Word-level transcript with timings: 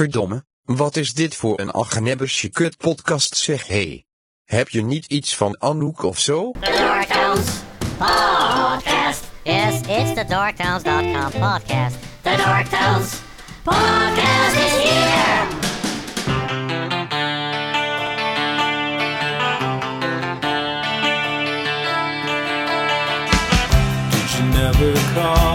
Verdomme, 0.00 0.44
wat 0.64 0.96
is 0.96 1.14
dit 1.14 1.36
voor 1.36 1.58
een 1.58 1.70
algenebbische 1.70 2.48
kut 2.48 2.76
podcast 2.76 3.36
zeg 3.36 3.66
hey. 3.66 4.04
Heb 4.44 4.68
je 4.68 4.82
niet 4.82 5.06
iets 5.06 5.36
van 5.36 5.60
Anouk 5.60 6.02
of 6.02 6.18
zo? 6.18 6.50
The 6.50 6.60
Dorktowns 6.60 7.50
Podcast. 7.98 9.24
Yes, 9.42 9.74
it's 9.74 10.14
the 10.14 10.24
Dorktowns.com 10.28 11.30
podcast. 11.30 11.96
The 12.22 12.34
Dorktowns 12.36 13.14
Podcast 13.62 14.56
is 14.56 14.72
here. 14.82 15.46
Did 24.10 24.32
you 24.36 24.44
never 24.62 24.92
call? 25.14 25.49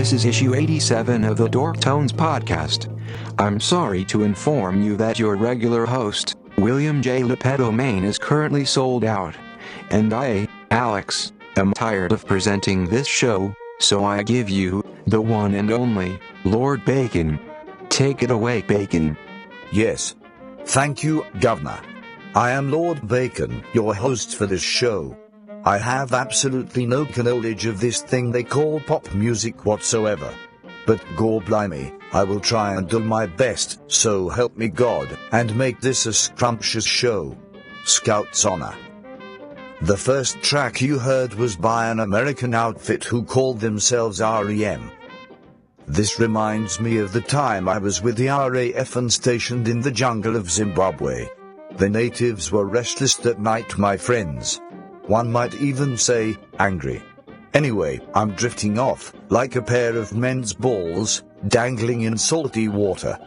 This 0.00 0.14
is 0.14 0.24
issue 0.24 0.54
87 0.54 1.24
of 1.24 1.36
the 1.36 1.46
Dorktones 1.46 2.10
podcast. 2.10 2.88
I'm 3.38 3.60
sorry 3.60 4.02
to 4.06 4.22
inform 4.22 4.80
you 4.80 4.96
that 4.96 5.18
your 5.18 5.36
regular 5.36 5.84
host, 5.84 6.36
William 6.56 7.02
J. 7.02 7.22
le 7.22 7.36
Petomane, 7.36 8.04
is 8.04 8.16
currently 8.16 8.64
sold 8.64 9.04
out. 9.04 9.34
And 9.90 10.14
I, 10.14 10.48
Alex, 10.70 11.32
am 11.58 11.74
tired 11.74 12.12
of 12.12 12.24
presenting 12.24 12.86
this 12.86 13.06
show, 13.06 13.54
so 13.78 14.02
I 14.02 14.22
give 14.22 14.48
you, 14.48 14.82
the 15.06 15.20
one 15.20 15.52
and 15.52 15.70
only, 15.70 16.18
Lord 16.44 16.82
Bacon. 16.86 17.38
Take 17.90 18.22
it 18.22 18.30
away, 18.30 18.62
Bacon. 18.62 19.18
Yes. 19.70 20.14
Thank 20.64 21.04
you, 21.04 21.26
Governor. 21.40 21.78
I 22.34 22.52
am 22.52 22.70
Lord 22.70 23.06
Bacon, 23.06 23.62
your 23.74 23.94
host 23.94 24.34
for 24.34 24.46
this 24.46 24.62
show. 24.62 25.14
I 25.64 25.76
have 25.76 26.14
absolutely 26.14 26.86
no 26.86 27.06
knowledge 27.16 27.66
of 27.66 27.80
this 27.80 28.00
thing 28.00 28.32
they 28.32 28.44
call 28.44 28.80
pop 28.80 29.12
music 29.12 29.66
whatsoever. 29.66 30.32
But 30.86 31.04
gore 31.16 31.42
blimey, 31.42 31.92
I 32.12 32.24
will 32.24 32.40
try 32.40 32.74
and 32.74 32.88
do 32.88 32.98
my 32.98 33.26
best, 33.26 33.78
so 33.86 34.30
help 34.30 34.56
me 34.56 34.68
God, 34.68 35.18
and 35.32 35.54
make 35.54 35.80
this 35.80 36.06
a 36.06 36.14
scrumptious 36.14 36.86
show. 36.86 37.36
Scout's 37.84 38.44
Honor. 38.46 38.74
The 39.82 39.98
first 39.98 40.40
track 40.42 40.80
you 40.80 40.98
heard 40.98 41.34
was 41.34 41.56
by 41.56 41.90
an 41.90 42.00
American 42.00 42.54
outfit 42.54 43.04
who 43.04 43.22
called 43.22 43.60
themselves 43.60 44.20
REM. 44.20 44.90
This 45.86 46.18
reminds 46.18 46.80
me 46.80 46.98
of 46.98 47.12
the 47.12 47.20
time 47.20 47.68
I 47.68 47.76
was 47.76 48.00
with 48.00 48.16
the 48.16 48.28
RAF 48.28 48.96
and 48.96 49.12
stationed 49.12 49.68
in 49.68 49.80
the 49.80 49.90
jungle 49.90 50.36
of 50.36 50.50
Zimbabwe. 50.50 51.28
The 51.76 51.88
natives 51.88 52.50
were 52.50 52.64
restless 52.64 53.16
that 53.16 53.40
night, 53.40 53.76
my 53.76 53.96
friends. 53.96 54.60
One 55.10 55.32
might 55.32 55.60
even 55.60 55.96
say, 55.96 56.36
angry. 56.60 57.02
Anyway, 57.52 58.00
I'm 58.14 58.30
drifting 58.36 58.78
off, 58.78 59.12
like 59.28 59.56
a 59.56 59.60
pair 59.60 59.96
of 59.96 60.14
men's 60.14 60.52
balls, 60.52 61.24
dangling 61.48 62.02
in 62.02 62.16
salty 62.16 62.68
water. 62.68 63.18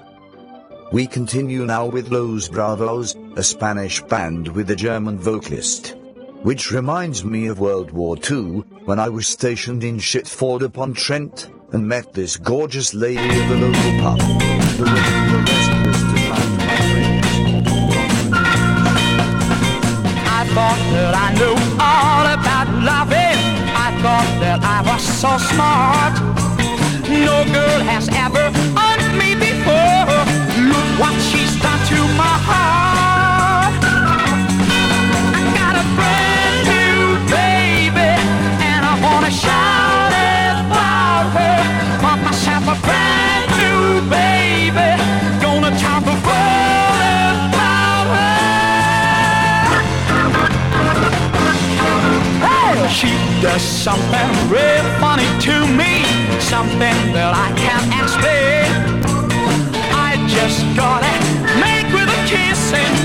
We 0.93 1.07
continue 1.07 1.65
now 1.65 1.87
with 1.87 2.07
Los 2.07 2.47
Bravos, 2.47 3.17
a 3.35 3.43
Spanish 3.43 4.01
band 4.01 4.47
with 4.47 4.71
a 4.71 4.77
German 4.77 5.19
vocalist. 5.19 5.97
Which 6.43 6.71
reminds 6.71 7.25
me 7.25 7.47
of 7.47 7.59
World 7.59 7.91
War 7.91 8.15
II, 8.15 8.63
when 8.85 8.97
I 8.97 9.09
was 9.09 9.27
stationed 9.27 9.83
in 9.83 9.97
Shitford 9.97 10.61
upon 10.61 10.93
Trent, 10.93 11.49
and 11.73 11.85
met 11.85 12.13
this 12.13 12.37
gorgeous 12.37 12.93
lady 12.93 13.19
at 13.19 13.49
the 13.49 13.57
local 13.57 13.91
pub. 13.99 14.19
I 20.25 20.45
thought 20.47 20.79
that 20.93 21.15
I 21.15 21.33
knew 21.33 21.52
I 24.61 24.81
was 24.85 25.01
so 25.03 25.37
smart. 25.37 26.13
No 27.09 27.43
girl 27.51 27.79
has 27.81 28.07
ever 28.09 28.72
does 53.43 53.61
something 53.61 54.29
real 54.47 54.85
funny 55.01 55.27
to 55.41 55.67
me, 55.75 56.01
something 56.39 56.95
that 57.11 57.33
I 57.35 57.51
can't 57.59 57.91
explain. 57.99 58.71
I 59.91 60.15
just 60.31 60.63
gotta 60.77 61.11
make 61.59 61.91
with 61.91 62.07
a 62.07 62.21
kiss 62.25 62.71
and 62.71 63.02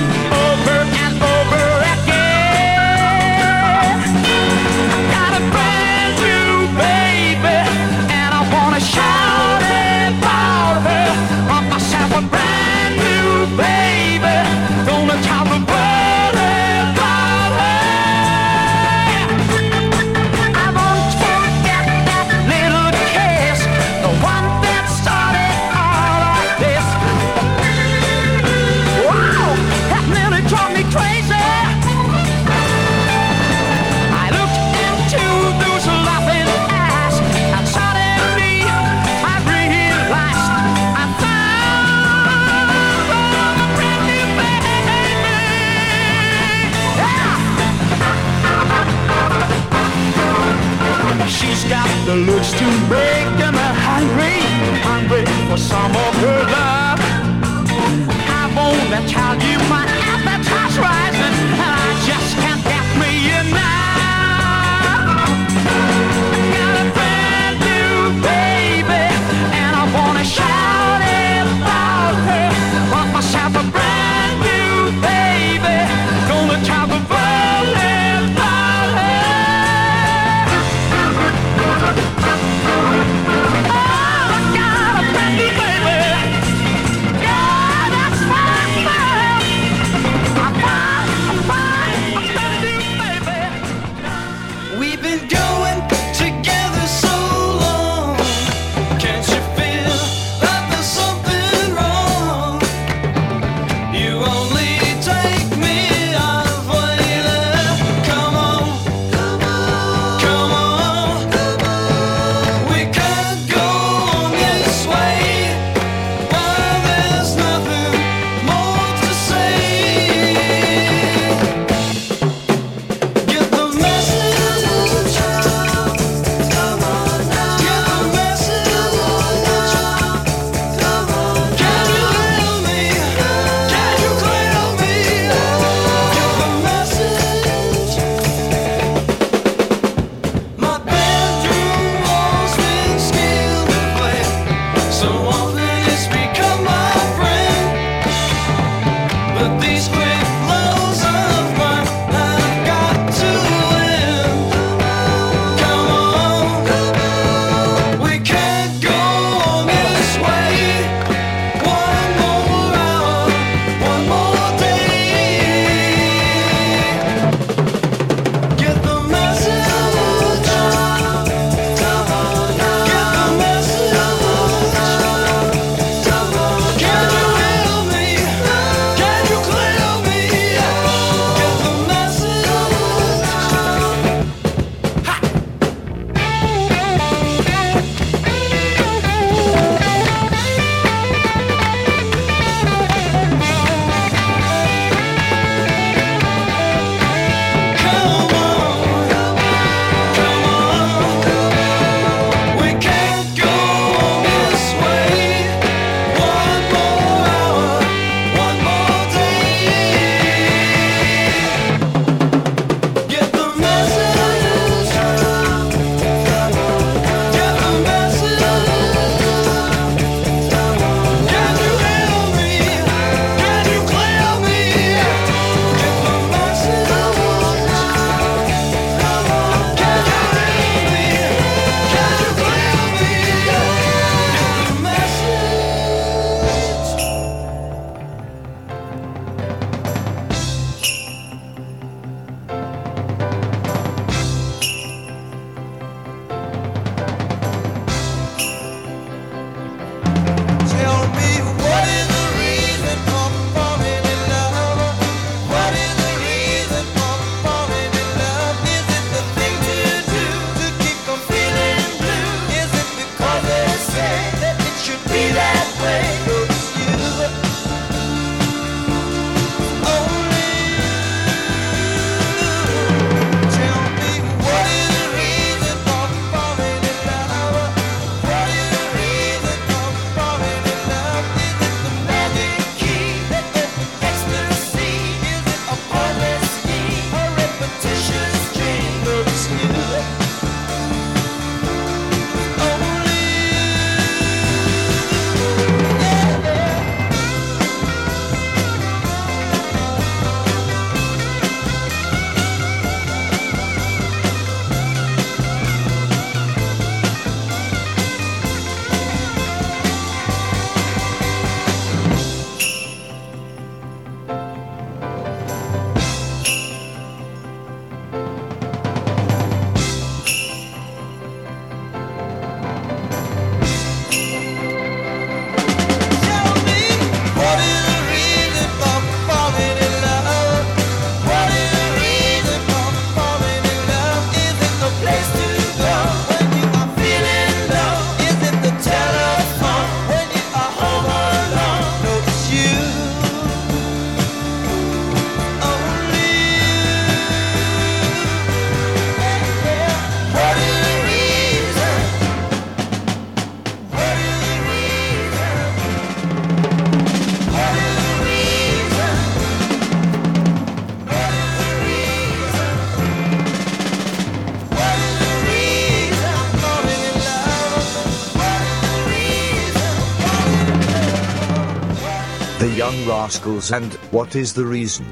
rascals 373.28 373.72
and 373.72 373.92
what 374.10 374.34
is 374.36 374.54
the 374.54 374.64
reason? 374.64 375.04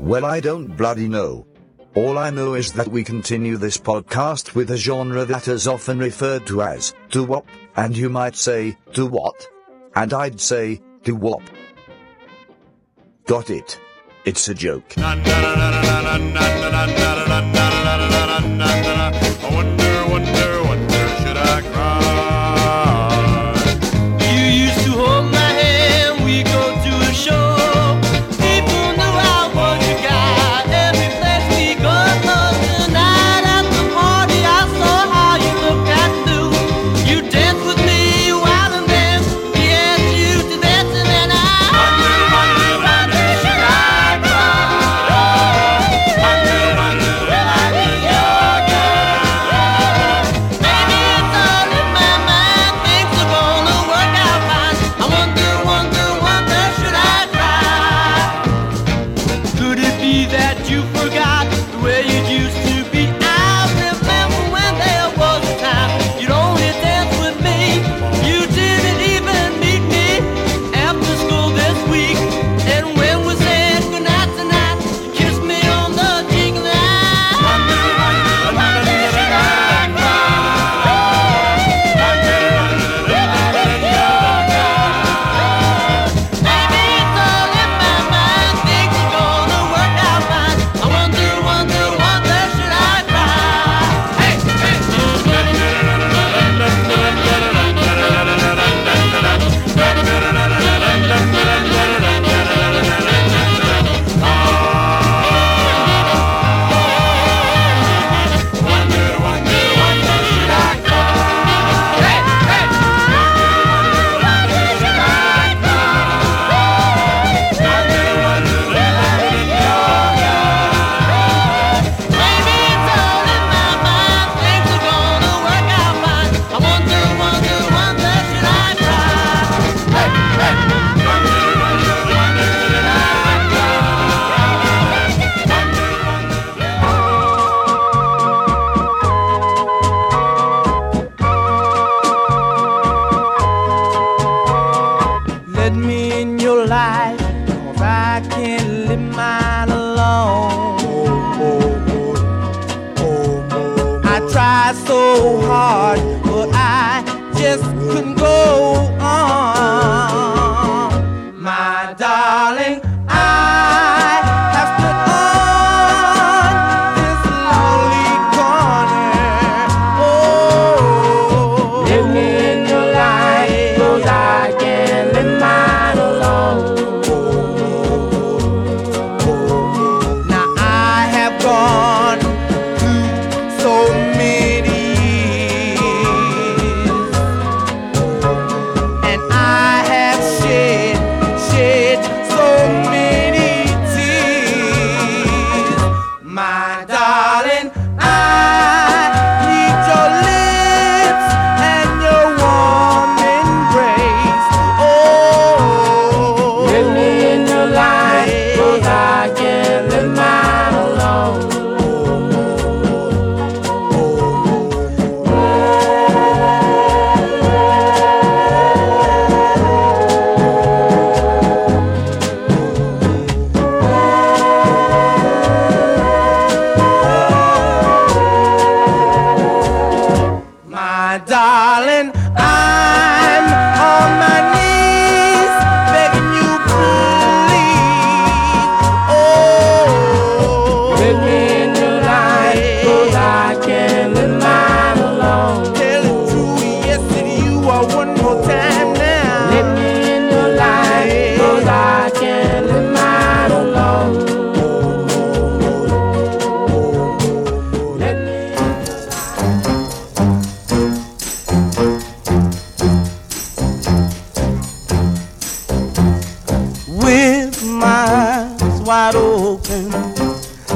Well, 0.00 0.24
I 0.24 0.40
don't 0.40 0.76
bloody 0.76 1.06
know. 1.06 1.46
All 1.94 2.18
I 2.18 2.28
know 2.28 2.54
is 2.54 2.72
that 2.72 2.88
we 2.88 3.04
continue 3.04 3.56
this 3.56 3.78
podcast 3.78 4.56
with 4.56 4.72
a 4.72 4.76
genre 4.76 5.24
that 5.24 5.46
is 5.46 5.68
often 5.68 6.00
referred 6.00 6.44
to 6.48 6.62
as 6.62 6.92
doo 7.10 7.22
wop, 7.22 7.46
and 7.76 7.96
you 7.96 8.08
might 8.08 8.34
say, 8.34 8.76
doo 8.94 9.06
what? 9.06 9.48
And 9.94 10.12
I'd 10.12 10.40
say, 10.40 10.80
doo 11.04 11.14
wop. 11.14 11.42
Got 13.26 13.48
it. 13.50 13.78
It's 14.24 14.48
a 14.48 14.54
joke. 14.54 14.92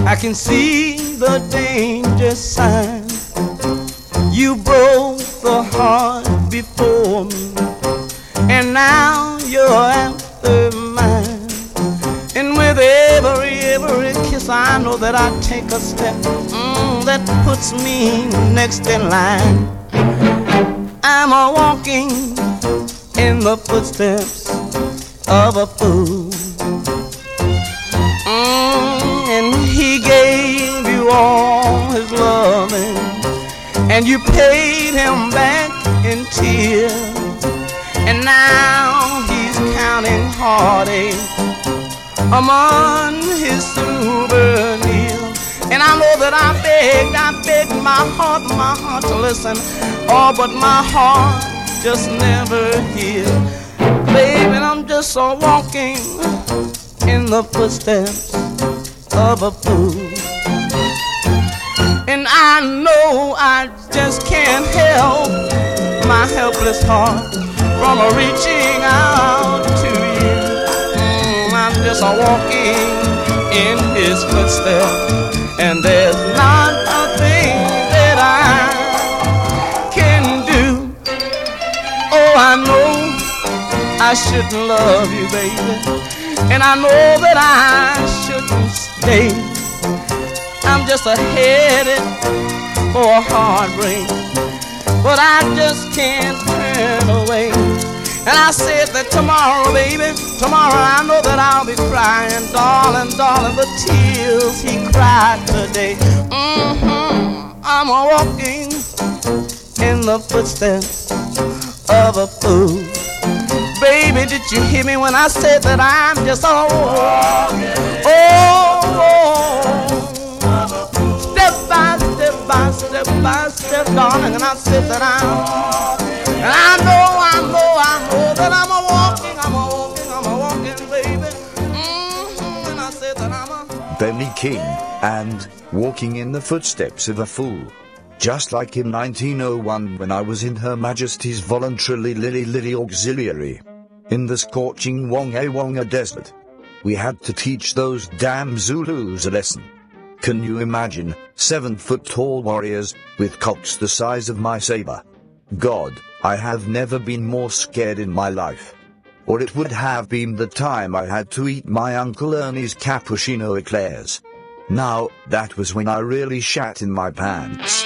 I 0.07 0.15
can 0.15 0.35
see 0.35 1.17
the 1.17 1.45
danger 1.51 2.31
sign. 2.31 3.03
You 4.33 4.55
broke 4.55 5.19
the 5.43 5.65
heart 5.73 6.29
before 6.49 7.25
me, 7.25 7.53
and 8.49 8.73
now 8.73 9.37
you're 9.47 9.69
after 9.69 10.71
mine. 10.77 11.51
And 12.37 12.57
with 12.57 12.79
every, 12.79 13.59
every 13.75 14.13
kiss, 14.31 14.49
I 14.49 14.79
know 14.81 14.97
that 14.97 15.17
I 15.17 15.29
take 15.41 15.65
a 15.73 15.81
step 15.81 16.15
mm, 16.15 17.05
that 17.05 17.27
puts 17.45 17.73
me 17.73 18.27
next 18.55 18.87
in 18.87 19.09
line. 19.09 19.67
I'm 21.03 21.33
a 21.33 21.53
walking 21.53 22.11
in 23.19 23.41
the 23.41 23.57
footsteps 23.57 24.49
of 25.27 25.57
a 25.57 25.67
fool. 25.67 26.16
And 33.97 34.07
you 34.07 34.19
paid 34.19 34.93
him 34.93 35.31
back 35.31 35.71
in 36.05 36.25
tears. 36.27 36.93
And 38.07 38.23
now 38.25 39.23
he's 39.27 39.57
counting 39.75 40.25
heartache 40.37 41.17
among 42.31 43.23
his 43.41 43.65
souvenirs. 43.75 45.39
And 45.73 45.83
I 45.83 45.93
know 45.99 46.15
that 46.21 46.35
I 46.35 46.53
begged, 46.63 47.17
I 47.17 47.33
begged 47.43 47.83
my 47.83 48.05
heart, 48.17 48.43
my 48.43 48.77
heart 48.77 49.05
to 49.05 49.17
listen. 49.17 49.57
Oh, 50.09 50.35
but 50.37 50.53
my 50.53 50.83
heart 50.93 51.43
just 51.83 52.11
never 52.11 52.81
hears. 52.93 53.31
Baby, 54.13 54.59
I'm 54.59 54.87
just 54.87 55.17
a 55.17 55.39
walking 55.41 55.97
in 57.09 57.27
the 57.27 57.43
footsteps 57.51 58.35
of 59.15 59.43
a 59.43 59.51
fool. 59.51 60.16
And 62.09 62.25
I 62.29 62.61
know 62.61 63.35
I 63.37 63.67
just 63.93 64.27
can't 64.29 64.65
help 64.67 65.29
my 66.07 66.25
helpless 66.27 66.81
heart 66.85 67.35
from 67.83 67.99
reaching 68.15 68.79
out 68.87 69.67
to 69.83 69.91
you. 69.91 70.39
Mm, 70.95 71.53
I'm 71.53 71.75
just 71.83 72.03
walking 72.03 72.87
in 73.51 73.77
his 73.99 74.23
footsteps, 74.31 75.37
and 75.59 75.83
there's 75.83 76.15
not 76.39 76.73
a 76.87 77.19
thing 77.19 77.59
that 77.91 78.19
I 78.23 79.91
can 79.91 80.47
do. 80.47 80.95
Oh, 82.13 82.33
I 82.39 82.55
know 82.67 82.87
I 84.01 84.15
shouldn't 84.15 84.69
love 84.69 85.11
you, 85.13 85.27
baby, 85.35 85.75
and 86.55 86.63
I 86.63 86.77
know 86.77 87.19
that 87.21 87.37
I 87.37 87.99
shouldn't 88.23 88.71
stay. 88.71 89.36
Just 90.97 91.09
a 91.09 91.23
headed 91.37 92.01
for 92.91 93.05
a 93.05 93.21
heartbreak, 93.21 94.09
but 95.05 95.19
I 95.21 95.45
just 95.55 95.93
can't 95.93 96.41
turn 96.49 97.11
away. 97.11 97.51
And 98.25 98.33
I 98.33 98.49
said 98.51 98.89
that 98.97 99.11
tomorrow, 99.11 99.69
baby, 99.77 100.17
tomorrow 100.41 100.73
I 100.73 101.05
know 101.05 101.21
that 101.21 101.37
I'll 101.37 101.67
be 101.69 101.77
crying, 101.93 102.49
darling, 102.51 103.13
darling, 103.13 103.55
the 103.61 103.69
tears 103.77 104.63
he 104.65 104.81
cried 104.89 105.37
today. 105.45 106.01
hmm 106.33 107.53
I'm 107.63 107.89
walking 107.93 108.73
in 109.85 110.01
the 110.01 110.19
footsteps 110.19 111.13
of 111.93 112.17
a 112.17 112.27
fool. 112.27 112.81
Baby, 113.85 114.25
did 114.25 114.51
you 114.51 114.63
hear 114.63 114.85
me 114.85 114.97
when 114.97 115.15
I 115.15 115.29
said 115.29 115.63
that 115.65 115.77
I'm 115.79 116.25
just 116.25 116.43
a? 116.43 116.49
Oh, 118.09 118.57
step 119.67 119.86
by 122.47 122.71
step 122.71 123.07
by 123.23 123.49
step 123.49 123.87
darling, 123.87 124.35
and 124.35 124.43
I 124.43 124.55
that 124.55 125.03
I'm, 125.03 126.01
and 126.29 126.45
I 126.45 126.77
know, 126.87 127.07
I 127.19 127.37
know, 127.53 127.71
I 127.79 127.95
know 128.11 128.35
that 128.35 128.53
I'm 128.53 128.71
a 128.71 128.81
walking, 128.91 129.37
I'm 129.39 129.55
a 129.55 129.65
walking, 129.75 130.09
I'm 130.11 130.27
a 130.27 130.39
walking, 130.39 130.91
baby. 130.91 131.31
hmm 131.57 132.71
And 132.71 132.81
I 132.81 132.91
said 132.91 133.17
that. 133.17 133.99
Benny 133.99 134.31
King, 134.37 134.61
and 135.03 135.49
Walking 135.73 136.17
in 136.17 136.31
the 136.31 136.41
Footsteps 136.41 137.09
of 137.09 137.19
a 137.19 137.27
Fool. 137.27 137.67
Just 138.19 138.53
like 138.53 138.77
in 138.77 138.93
1901 138.93 139.99
when 139.99 140.13
I 140.13 140.21
was 140.21 140.45
in 140.45 140.55
Her 140.55 140.77
Majesty's 140.77 141.41
Voluntarily 141.41 142.15
Lily 142.15 142.45
Lily 142.45 142.75
Auxiliary. 142.75 143.61
In 144.11 144.27
the 144.27 144.37
scorching 144.37 145.09
Wonga 145.09 145.51
Wonga 145.51 145.85
Desert. 145.85 146.33
We 146.85 146.95
had 146.95 147.21
to 147.23 147.33
teach 147.33 147.75
those 147.75 148.09
damn 148.19 148.59
Zulus 148.59 149.27
a 149.27 149.31
lesson. 149.31 149.65
Can 150.21 150.43
you 150.43 150.59
imagine, 150.59 151.15
seven 151.35 151.77
foot 151.77 152.05
tall 152.05 152.43
warriors, 152.43 152.95
with 153.19 153.39
cocks 153.39 153.77
the 153.77 153.89
size 153.89 154.29
of 154.29 154.39
my 154.39 154.59
saber? 154.59 155.03
God, 155.59 155.95
I 156.23 156.37
have 156.37 156.69
never 156.69 156.99
been 156.99 157.25
more 157.25 157.51
scared 157.51 157.99
in 157.99 158.11
my 158.11 158.31
life. 158.31 158.75
Or 159.27 159.41
it 159.41 159.55
would 159.55 159.73
have 159.73 160.09
been 160.09 160.37
the 160.37 160.47
time 160.47 160.95
I 160.95 161.07
had 161.07 161.31
to 161.33 161.49
eat 161.49 161.67
my 161.67 161.97
Uncle 161.97 162.35
Ernie's 162.35 162.75
cappuccino 162.75 163.59
eclairs. 163.59 164.21
Now, 164.69 165.09
that 165.29 165.57
was 165.57 165.75
when 165.75 165.89
I 165.89 165.99
really 166.01 166.41
shat 166.41 166.83
in 166.83 166.91
my 166.91 167.11
pants. 167.11 167.85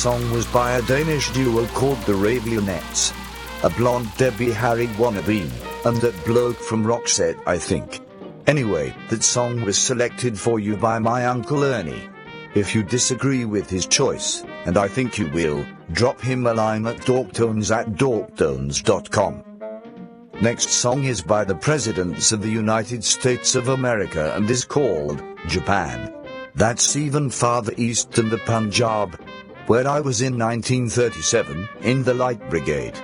Song 0.00 0.30
was 0.30 0.46
by 0.46 0.78
a 0.78 0.82
Danish 0.86 1.30
duo 1.32 1.66
called 1.74 2.00
the 2.04 2.14
Raveonettes. 2.14 3.12
A 3.64 3.68
blonde 3.68 4.08
Debbie 4.16 4.50
Harry 4.50 4.86
wannabe, 4.96 5.50
and 5.84 5.94
that 5.98 6.24
bloke 6.24 6.56
from 6.56 6.86
Roxette, 6.86 7.38
I 7.46 7.58
think. 7.58 8.00
Anyway, 8.46 8.94
that 9.10 9.22
song 9.22 9.60
was 9.60 9.76
selected 9.76 10.38
for 10.38 10.58
you 10.58 10.74
by 10.78 10.98
my 10.98 11.26
Uncle 11.26 11.62
Ernie. 11.64 12.08
If 12.54 12.74
you 12.74 12.82
disagree 12.82 13.44
with 13.44 13.68
his 13.68 13.84
choice, 13.84 14.42
and 14.64 14.78
I 14.78 14.88
think 14.88 15.18
you 15.18 15.28
will, 15.32 15.66
drop 15.92 16.18
him 16.18 16.46
a 16.46 16.54
line 16.54 16.86
at 16.86 16.96
dorktones 17.00 17.70
at 17.70 17.90
dorktones.com. 17.90 19.44
Next 20.40 20.70
song 20.70 21.04
is 21.04 21.20
by 21.20 21.44
the 21.44 21.56
Presidents 21.56 22.32
of 22.32 22.40
the 22.40 22.48
United 22.48 23.04
States 23.04 23.54
of 23.54 23.68
America 23.68 24.32
and 24.34 24.48
is 24.48 24.64
called 24.64 25.22
Japan. 25.46 26.10
That's 26.54 26.96
even 26.96 27.28
farther 27.28 27.74
east 27.76 28.12
than 28.12 28.30
the 28.30 28.38
Punjab, 28.38 29.20
where 29.66 29.86
I 29.86 30.00
was 30.00 30.20
in 30.20 30.38
1937, 30.38 31.68
in 31.82 32.02
the 32.02 32.14
Light 32.14 32.50
Brigade. 32.50 32.98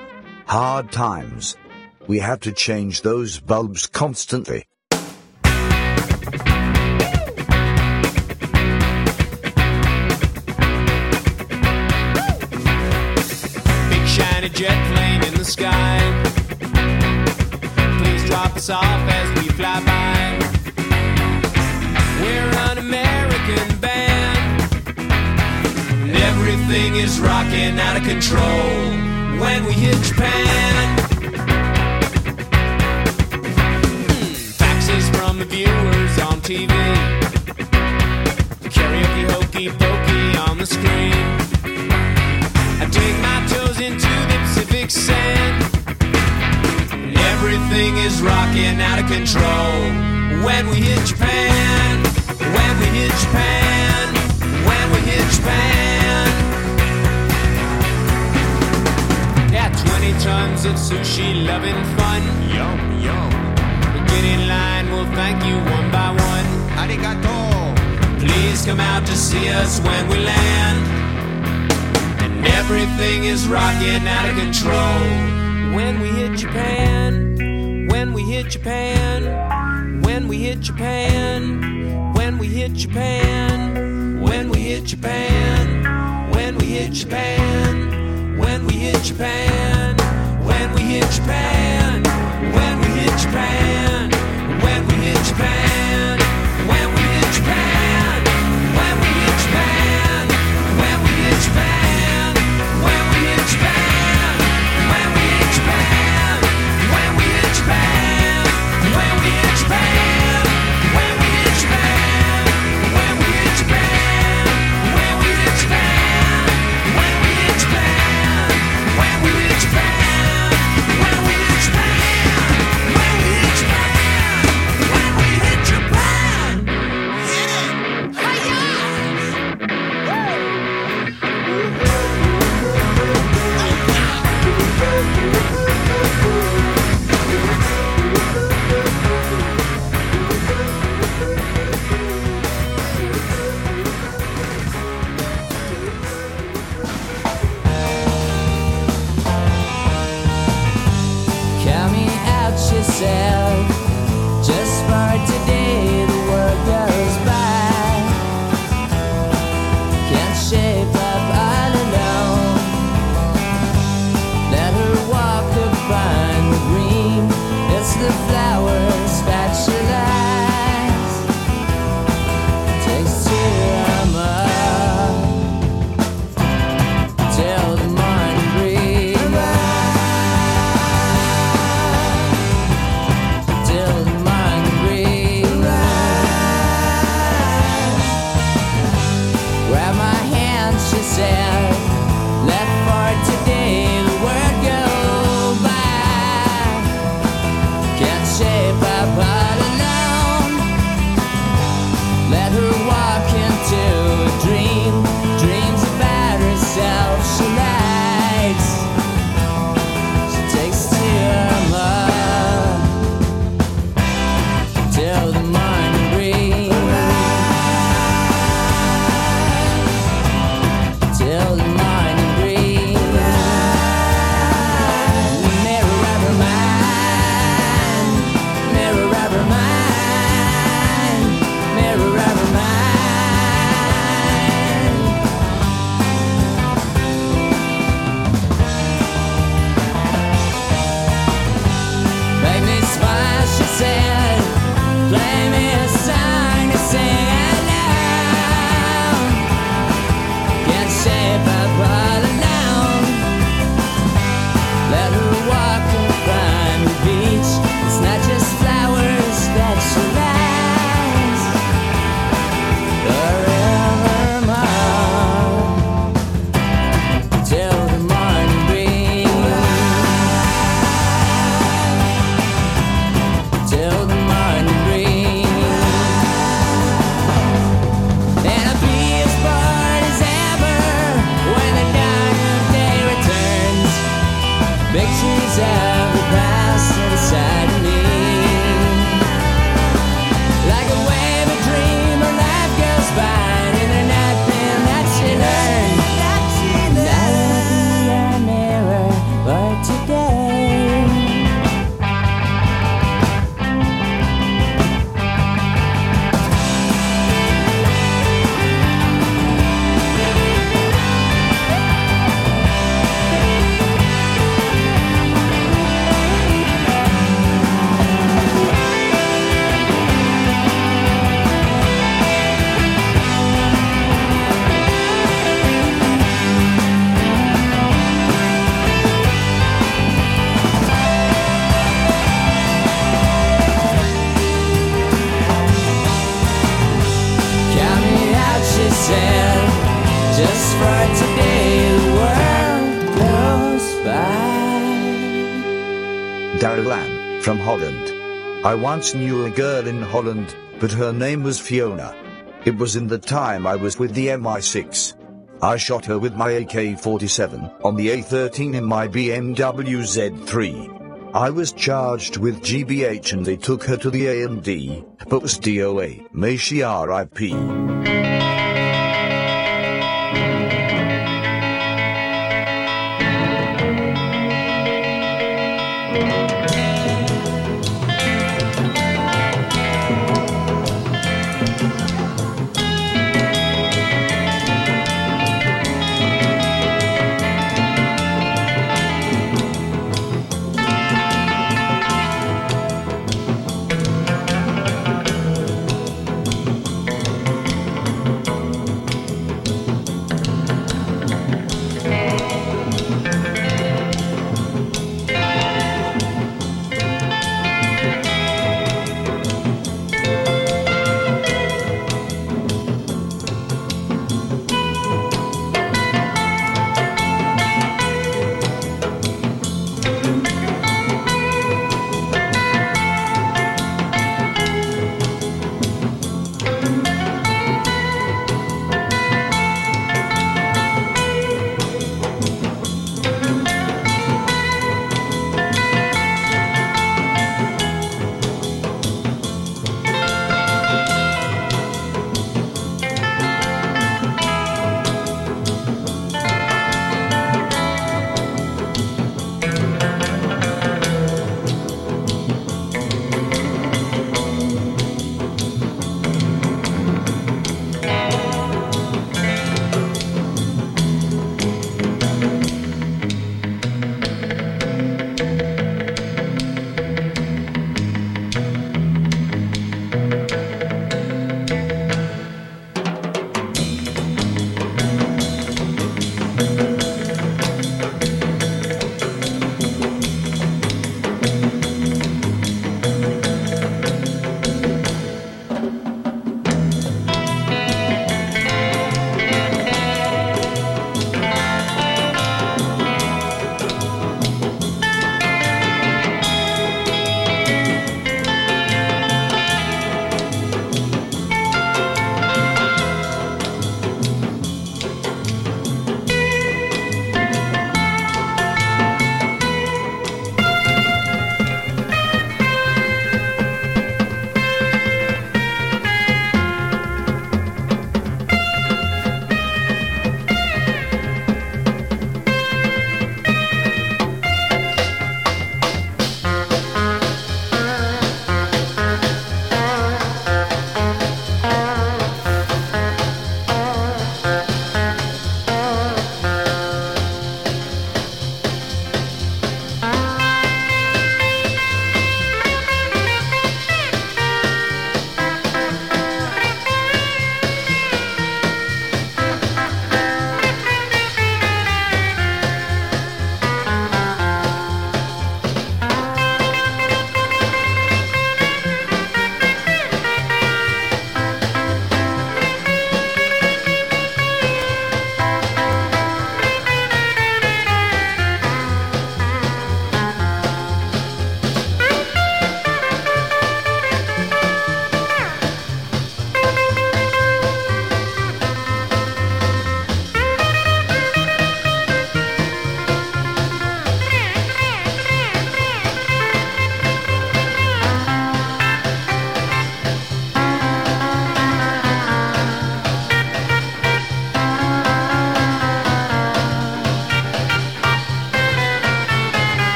Hard 0.46 0.90
times. 0.92 1.56
We 2.06 2.18
had 2.18 2.42
to 2.42 2.52
change 2.52 3.02
those 3.02 3.40
bulbs 3.40 3.86
constantly. 3.86 4.64
Big 4.90 5.02
shiny 14.06 14.48
jet 14.50 14.94
plane 14.94 15.24
in 15.24 15.34
the 15.34 15.44
sky. 15.44 15.98
Please 17.98 18.24
drop 18.26 18.56
us 18.56 18.70
off 18.70 19.15
is 27.06 27.20
rocking 27.20 27.78
out 27.78 27.96
of 27.96 28.02
control 28.02 28.66
when 29.40 29.64
we 29.64 29.72
hit 29.72 29.96
Japan. 30.02 30.98
Hmm, 33.94 34.34
faxes 34.60 35.06
from 35.14 35.38
the 35.38 35.44
viewers 35.44 36.14
on 36.28 36.40
TV. 36.50 36.72
Karaoke 38.74 39.24
hokey 39.32 39.68
pokey 39.80 40.36
on 40.48 40.58
the 40.58 40.66
screen. 40.66 41.26
I 42.82 42.86
dig 42.96 43.14
my 43.28 43.38
toes 43.52 43.78
into 43.88 44.12
the 44.30 44.38
Pacific 44.44 44.90
sand. 44.90 45.62
Everything 47.32 47.98
is 47.98 48.20
rocking 48.20 48.80
out 48.80 48.98
of 48.98 49.06
control 49.06 49.74
when 50.44 50.68
we 50.70 50.78
hit 50.88 51.06
Japan. 51.06 52.02
When 52.56 52.72
we 52.80 52.86
hit 52.98 53.12
Japan. 53.24 54.14
When 54.68 54.86
we 54.92 55.00
hit 55.10 55.26
Japan. 55.36 56.05
many 60.06 60.22
tons 60.22 60.64
of 60.64 60.74
sushi, 60.74 61.46
loving 61.46 61.82
fun. 61.96 62.22
Yum, 62.54 63.00
yum. 63.00 63.30
Get 64.06 64.24
in 64.24 64.48
line, 64.48 64.90
we'll 64.90 65.10
thank 65.16 65.44
you 65.44 65.56
one 65.56 65.90
by 65.90 66.10
one. 66.10 66.46
Arigato. 66.80 67.74
Please 68.20 68.64
come 68.64 68.80
out 68.80 69.04
to 69.06 69.16
see 69.16 69.48
us 69.48 69.80
when 69.80 70.08
we 70.08 70.16
land. 70.18 70.86
And 72.22 72.46
everything 72.46 73.24
is 73.24 73.48
rocking 73.48 74.06
out 74.06 74.28
of 74.28 74.36
control. 74.36 75.00
When 75.74 76.00
we 76.00 76.08
hit 76.08 76.38
Japan, 76.38 77.88
when 77.88 78.12
we 78.12 78.22
hit 78.22 78.48
Japan, 78.48 80.00
when 80.02 80.28
we 80.28 80.38
hit 80.38 80.60
Japan, 80.60 82.12
when 82.14 82.38
we 82.38 82.48
hit 82.48 82.72
Japan, 82.74 84.20
when 84.22 84.48
we 84.50 84.58
hit 84.58 84.84
Japan. 84.84 86.30
When 86.30 86.58
we 86.58 86.66
hit 86.66 86.92
Japan 86.92 87.86
when 88.38 88.66
we 88.66 88.74
hit 88.74 89.02
Japan 89.02 89.95
when 90.46 90.72
we 90.74 90.82
hit 90.82 91.10
Japan, 91.10 92.02
when 92.54 92.80
we 92.80 92.86
hit 93.00 93.18
Japan, 93.18 94.10
when 94.62 94.86
we 94.88 94.94
hit 94.94 95.24
Japan. 95.26 96.25
Once 349.06 349.14
knew 349.14 349.44
a 349.44 349.50
girl 349.50 349.86
in 349.86 350.02
Holland, 350.02 350.56
but 350.80 350.90
her 350.90 351.12
name 351.12 351.44
was 351.44 351.60
Fiona. 351.60 352.12
It 352.64 352.76
was 352.76 352.96
in 352.96 353.06
the 353.06 353.18
time 353.18 353.64
I 353.64 353.76
was 353.76 354.00
with 354.00 354.12
the 354.14 354.28
MI6. 354.28 355.14
I 355.62 355.76
shot 355.76 356.04
her 356.06 356.18
with 356.18 356.34
my 356.34 356.50
AK 356.50 356.98
47 356.98 357.70
on 357.84 357.94
the 357.94 358.08
A13 358.08 358.74
in 358.74 358.84
my 358.84 359.06
BMW 359.06 360.02
Z3. 360.02 361.30
I 361.32 361.50
was 361.50 361.70
charged 361.70 362.38
with 362.38 362.62
GBH 362.62 363.32
and 363.32 363.46
they 363.46 363.56
took 363.56 363.84
her 363.84 363.96
to 363.96 364.10
the 364.10 364.26
AMD, 364.26 365.28
but 365.28 365.40
was 365.40 365.56
DOA. 365.56 366.26
May 366.34 366.56
she 366.56 366.82
RIP. 366.82 368.45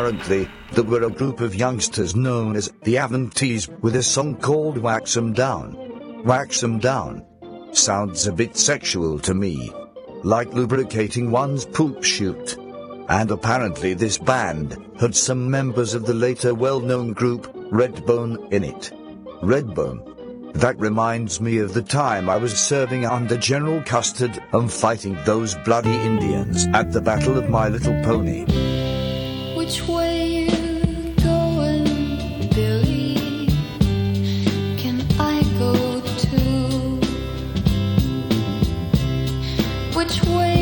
Apparently, 0.00 0.48
there 0.72 0.84
were 0.84 1.02
a 1.02 1.10
group 1.10 1.40
of 1.40 1.54
youngsters 1.54 2.16
known 2.16 2.56
as 2.56 2.72
the 2.84 2.94
Avantis 2.94 3.68
with 3.82 3.96
a 3.96 4.02
song 4.02 4.34
called 4.34 4.78
Wax 4.78 5.14
'em 5.14 5.34
Down. 5.34 5.76
Wax 6.24 6.64
'em 6.64 6.78
Down. 6.78 7.22
Sounds 7.72 8.26
a 8.26 8.32
bit 8.32 8.56
sexual 8.56 9.18
to 9.18 9.34
me. 9.34 9.70
Like 10.24 10.54
lubricating 10.54 11.30
one's 11.30 11.66
poop 11.66 12.02
chute. 12.02 12.56
And 13.10 13.30
apparently 13.30 13.92
this 13.92 14.16
band 14.16 14.78
had 14.98 15.14
some 15.14 15.50
members 15.50 15.92
of 15.92 16.06
the 16.06 16.14
later 16.14 16.54
well-known 16.54 17.12
group, 17.12 17.54
Redbone, 17.70 18.50
in 18.54 18.64
it. 18.64 18.92
Redbone. 19.42 20.00
That 20.54 20.80
reminds 20.80 21.42
me 21.42 21.58
of 21.58 21.74
the 21.74 21.82
time 21.82 22.30
I 22.30 22.38
was 22.38 22.54
serving 22.54 23.04
under 23.04 23.36
General 23.36 23.82
Custard 23.82 24.42
and 24.54 24.72
fighting 24.72 25.18
those 25.26 25.56
bloody 25.56 25.94
Indians 25.94 26.66
at 26.72 26.90
the 26.90 27.02
Battle 27.02 27.36
of 27.36 27.50
My 27.50 27.68
Little 27.68 28.02
Pony. 28.02 28.79
Which 40.00 40.22
way 40.24 40.59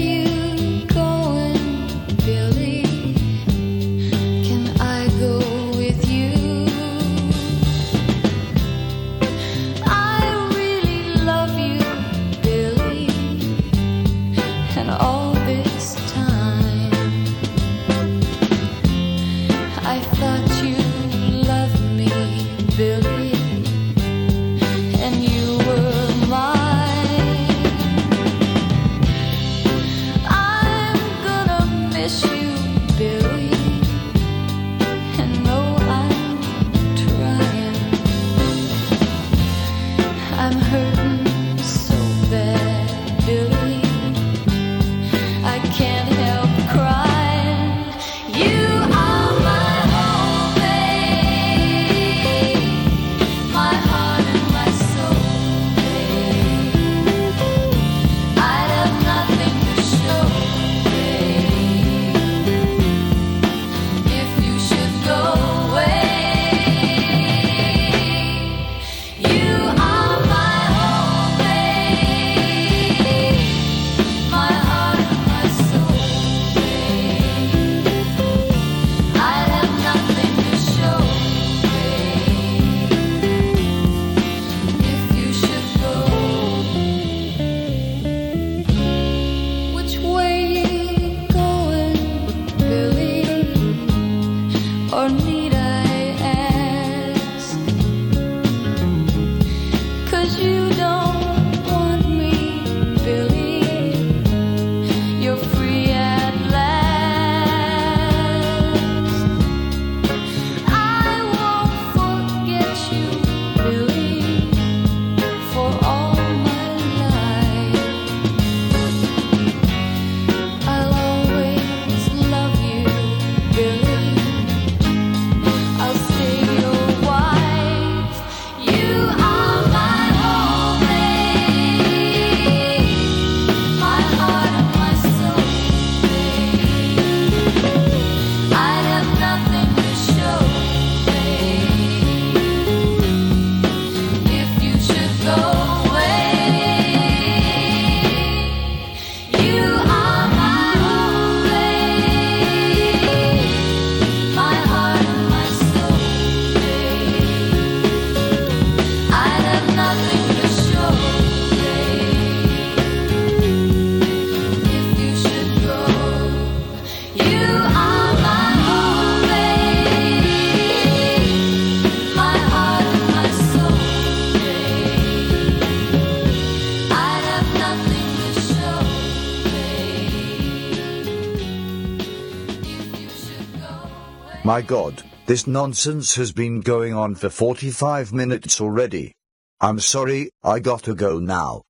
My 184.48 184.62
god, 184.62 185.02
this 185.26 185.46
nonsense 185.46 186.14
has 186.14 186.32
been 186.32 186.62
going 186.62 186.94
on 186.94 187.16
for 187.16 187.28
45 187.28 188.14
minutes 188.14 188.62
already. 188.62 189.12
I'm 189.60 189.78
sorry, 189.78 190.30
I 190.42 190.58
gotta 190.58 190.94
go 190.94 191.18
now. 191.18 191.64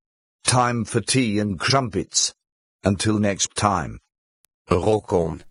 Time 0.44 0.84
for 0.84 1.00
tea 1.00 1.40
and 1.40 1.58
crumpets. 1.58 2.32
Until 2.84 3.18
next 3.18 3.56
time. 3.56 3.98
Rock 4.70 5.12
on. 5.12 5.42